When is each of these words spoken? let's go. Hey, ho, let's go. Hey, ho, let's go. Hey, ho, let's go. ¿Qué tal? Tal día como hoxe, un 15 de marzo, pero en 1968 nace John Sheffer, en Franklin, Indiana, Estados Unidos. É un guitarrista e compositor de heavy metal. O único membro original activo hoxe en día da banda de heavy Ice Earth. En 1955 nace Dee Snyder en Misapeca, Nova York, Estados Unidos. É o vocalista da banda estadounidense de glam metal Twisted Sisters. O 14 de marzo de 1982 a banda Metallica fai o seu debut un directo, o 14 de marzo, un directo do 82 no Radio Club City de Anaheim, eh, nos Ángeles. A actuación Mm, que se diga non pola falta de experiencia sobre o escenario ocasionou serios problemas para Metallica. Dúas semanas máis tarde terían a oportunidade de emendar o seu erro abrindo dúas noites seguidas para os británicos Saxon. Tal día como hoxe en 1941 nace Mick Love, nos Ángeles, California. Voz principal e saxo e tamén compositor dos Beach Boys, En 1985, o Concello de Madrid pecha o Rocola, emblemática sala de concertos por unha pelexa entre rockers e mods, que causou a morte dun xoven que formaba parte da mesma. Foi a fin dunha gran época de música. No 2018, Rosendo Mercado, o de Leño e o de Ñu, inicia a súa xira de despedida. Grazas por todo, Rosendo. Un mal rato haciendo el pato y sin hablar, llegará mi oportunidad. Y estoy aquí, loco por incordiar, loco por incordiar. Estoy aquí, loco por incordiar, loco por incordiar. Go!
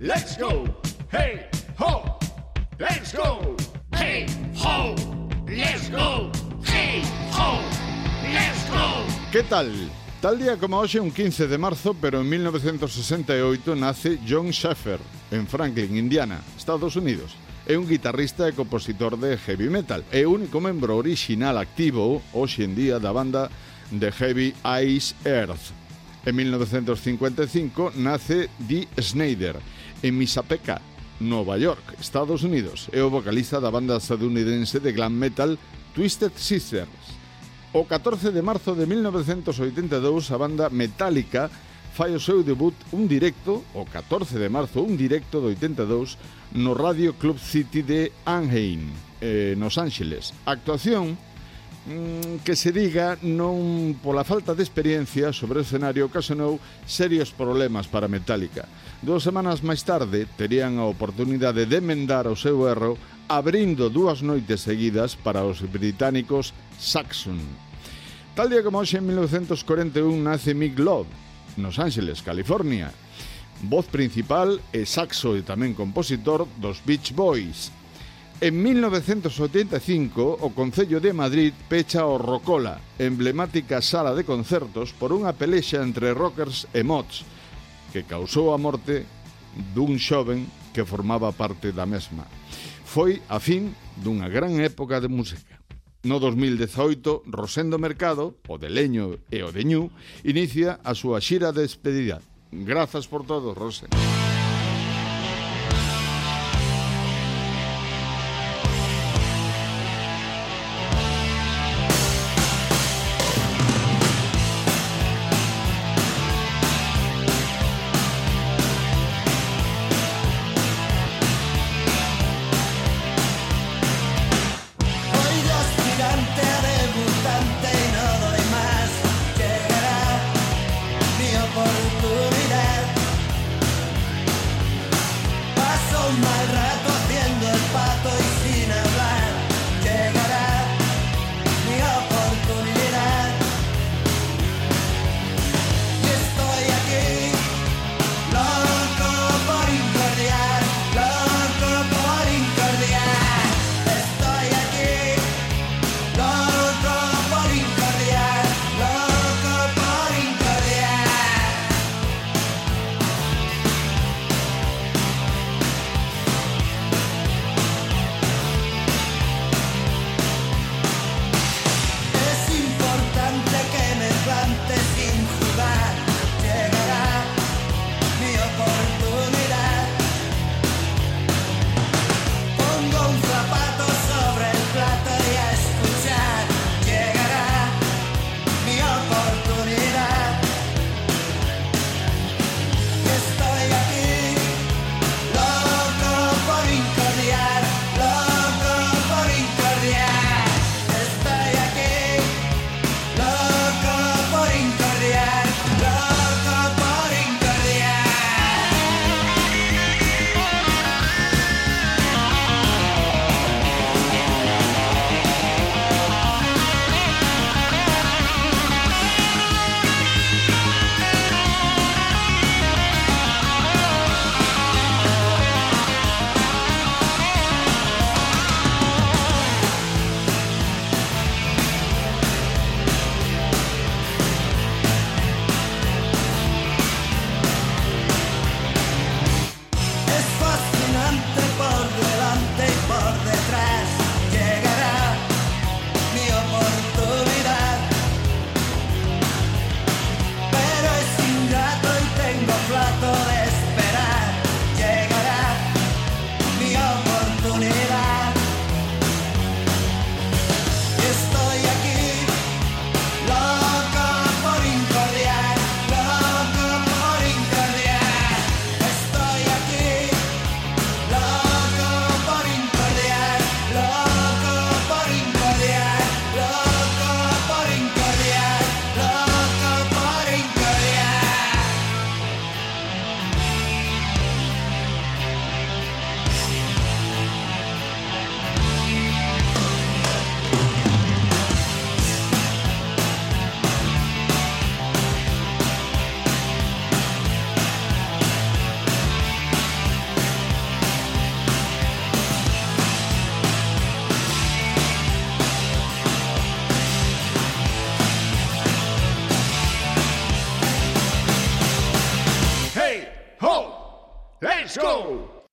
let's 0.00 0.36
go. 0.36 0.64
Hey, 1.10 1.48
ho, 1.78 2.18
let's 2.78 3.12
go. 3.12 3.56
Hey, 3.92 4.26
ho, 4.56 4.94
let's 5.46 5.88
go. 5.90 6.30
Hey, 6.64 7.02
ho, 7.32 7.60
let's 8.32 8.70
go. 8.70 9.04
¿Qué 9.32 9.42
tal? 9.42 9.72
Tal 10.20 10.38
día 10.38 10.56
como 10.56 10.78
hoxe, 10.78 10.98
un 10.98 11.10
15 11.10 11.46
de 11.46 11.58
marzo, 11.58 11.94
pero 11.94 12.20
en 12.20 12.28
1968 12.28 13.76
nace 13.76 14.18
John 14.26 14.50
Sheffer, 14.50 14.98
en 15.30 15.46
Franklin, 15.46 15.96
Indiana, 15.96 16.40
Estados 16.56 16.96
Unidos. 16.96 17.36
É 17.66 17.76
un 17.76 17.86
guitarrista 17.86 18.48
e 18.48 18.52
compositor 18.52 19.18
de 19.18 19.36
heavy 19.36 19.68
metal. 19.68 20.04
O 20.14 20.30
único 20.30 20.60
membro 20.60 20.96
original 20.96 21.58
activo 21.58 22.22
hoxe 22.32 22.62
en 22.62 22.78
día 22.78 23.00
da 23.02 23.10
banda 23.10 23.50
de 23.90 24.10
heavy 24.12 24.54
Ice 24.86 25.14
Earth. 25.26 25.85
En 26.26 26.34
1955 26.34 27.92
nace 27.94 28.50
Dee 28.58 28.88
Snyder 28.98 29.54
en 30.02 30.18
Misapeca, 30.18 30.82
Nova 31.20 31.56
York, 31.56 31.94
Estados 32.00 32.42
Unidos. 32.42 32.90
É 32.90 32.98
o 32.98 33.14
vocalista 33.14 33.62
da 33.62 33.70
banda 33.70 34.02
estadounidense 34.02 34.82
de 34.82 34.90
glam 34.90 35.14
metal 35.14 35.54
Twisted 35.94 36.34
Sisters. 36.34 37.14
O 37.70 37.86
14 37.86 38.34
de 38.34 38.42
marzo 38.42 38.74
de 38.74 38.90
1982 38.90 40.34
a 40.34 40.36
banda 40.36 40.66
Metallica 40.66 41.46
fai 41.94 42.10
o 42.10 42.18
seu 42.18 42.42
debut 42.42 42.74
un 42.90 43.06
directo, 43.06 43.62
o 43.70 43.86
14 43.86 44.34
de 44.42 44.50
marzo, 44.50 44.82
un 44.82 44.98
directo 44.98 45.38
do 45.38 45.54
82 45.54 46.58
no 46.58 46.74
Radio 46.74 47.14
Club 47.14 47.38
City 47.38 47.86
de 47.86 48.10
Anaheim, 48.26 48.90
eh, 49.22 49.54
nos 49.54 49.78
Ángeles. 49.78 50.34
A 50.42 50.58
actuación 50.58 51.14
Mm, 51.86 52.42
que 52.42 52.58
se 52.58 52.74
diga 52.74 53.14
non 53.22 53.94
pola 54.02 54.26
falta 54.26 54.58
de 54.58 54.66
experiencia 54.66 55.30
sobre 55.30 55.62
o 55.62 55.64
escenario 55.64 56.10
ocasionou 56.10 56.58
serios 56.82 57.30
problemas 57.30 57.86
para 57.86 58.10
Metallica. 58.10 58.66
Dúas 59.06 59.22
semanas 59.22 59.62
máis 59.62 59.86
tarde 59.86 60.26
terían 60.34 60.82
a 60.82 60.90
oportunidade 60.90 61.62
de 61.62 61.78
emendar 61.78 62.26
o 62.26 62.34
seu 62.34 62.66
erro 62.66 62.98
abrindo 63.30 63.86
dúas 63.86 64.18
noites 64.18 64.66
seguidas 64.66 65.14
para 65.14 65.46
os 65.46 65.62
británicos 65.62 66.50
Saxon. 66.74 67.38
Tal 68.34 68.50
día 68.50 68.66
como 68.66 68.82
hoxe 68.82 68.98
en 68.98 69.06
1941 69.06 70.10
nace 70.10 70.58
Mick 70.58 70.82
Love, 70.82 71.06
nos 71.54 71.78
Ángeles, 71.78 72.18
California. 72.18 72.90
Voz 73.62 73.86
principal 73.86 74.58
e 74.74 74.82
saxo 74.90 75.38
e 75.38 75.46
tamén 75.46 75.70
compositor 75.70 76.50
dos 76.58 76.82
Beach 76.82 77.14
Boys, 77.14 77.70
En 78.38 78.62
1985, 78.62 80.36
o 80.44 80.52
Concello 80.52 81.00
de 81.00 81.14
Madrid 81.14 81.54
pecha 81.72 82.04
o 82.04 82.20
Rocola, 82.20 82.84
emblemática 82.98 83.80
sala 83.80 84.12
de 84.12 84.28
concertos 84.28 84.92
por 84.92 85.16
unha 85.16 85.32
pelexa 85.32 85.80
entre 85.80 86.12
rockers 86.12 86.68
e 86.76 86.84
mods, 86.84 87.24
que 87.96 88.04
causou 88.04 88.52
a 88.52 88.60
morte 88.60 89.08
dun 89.72 89.96
xoven 89.96 90.44
que 90.76 90.84
formaba 90.84 91.32
parte 91.32 91.72
da 91.72 91.88
mesma. 91.88 92.28
Foi 92.84 93.24
a 93.32 93.40
fin 93.40 93.72
dunha 94.04 94.28
gran 94.28 94.60
época 94.60 95.00
de 95.00 95.08
música. 95.08 95.56
No 96.04 96.20
2018, 96.20 97.24
Rosendo 97.32 97.80
Mercado, 97.80 98.36
o 98.52 98.60
de 98.60 98.68
Leño 98.68 99.16
e 99.32 99.40
o 99.40 99.48
de 99.48 99.64
Ñu, 99.64 99.88
inicia 100.28 100.76
a 100.84 100.92
súa 100.92 101.24
xira 101.24 101.56
de 101.56 101.64
despedida. 101.64 102.20
Grazas 102.52 103.08
por 103.08 103.24
todo, 103.24 103.56
Rosendo. 103.56 103.96
Un 136.08 136.20
mal 136.20 136.46
rato 136.54 136.88
haciendo 136.92 137.48
el 137.48 137.60
pato 137.74 138.10
y 138.16 138.28
sin 138.42 138.70
hablar, 138.70 139.28
llegará 139.82 140.48
mi 141.66 141.78
oportunidad. 141.98 143.28
Y 146.04 146.06
estoy 146.20 146.64
aquí, 146.78 147.08
loco 148.36 149.10
por 149.48 149.66
incordiar, 149.80 150.60
loco 151.00 151.70
por 151.94 152.24
incordiar. 152.40 153.46
Estoy 154.00 154.46
aquí, 154.62 154.96
loco 156.22 156.96
por 157.32 157.48
incordiar, 157.50 158.44
loco 158.78 159.54
por 159.80 160.08
incordiar. 160.24 161.06
Go! 314.76 315.25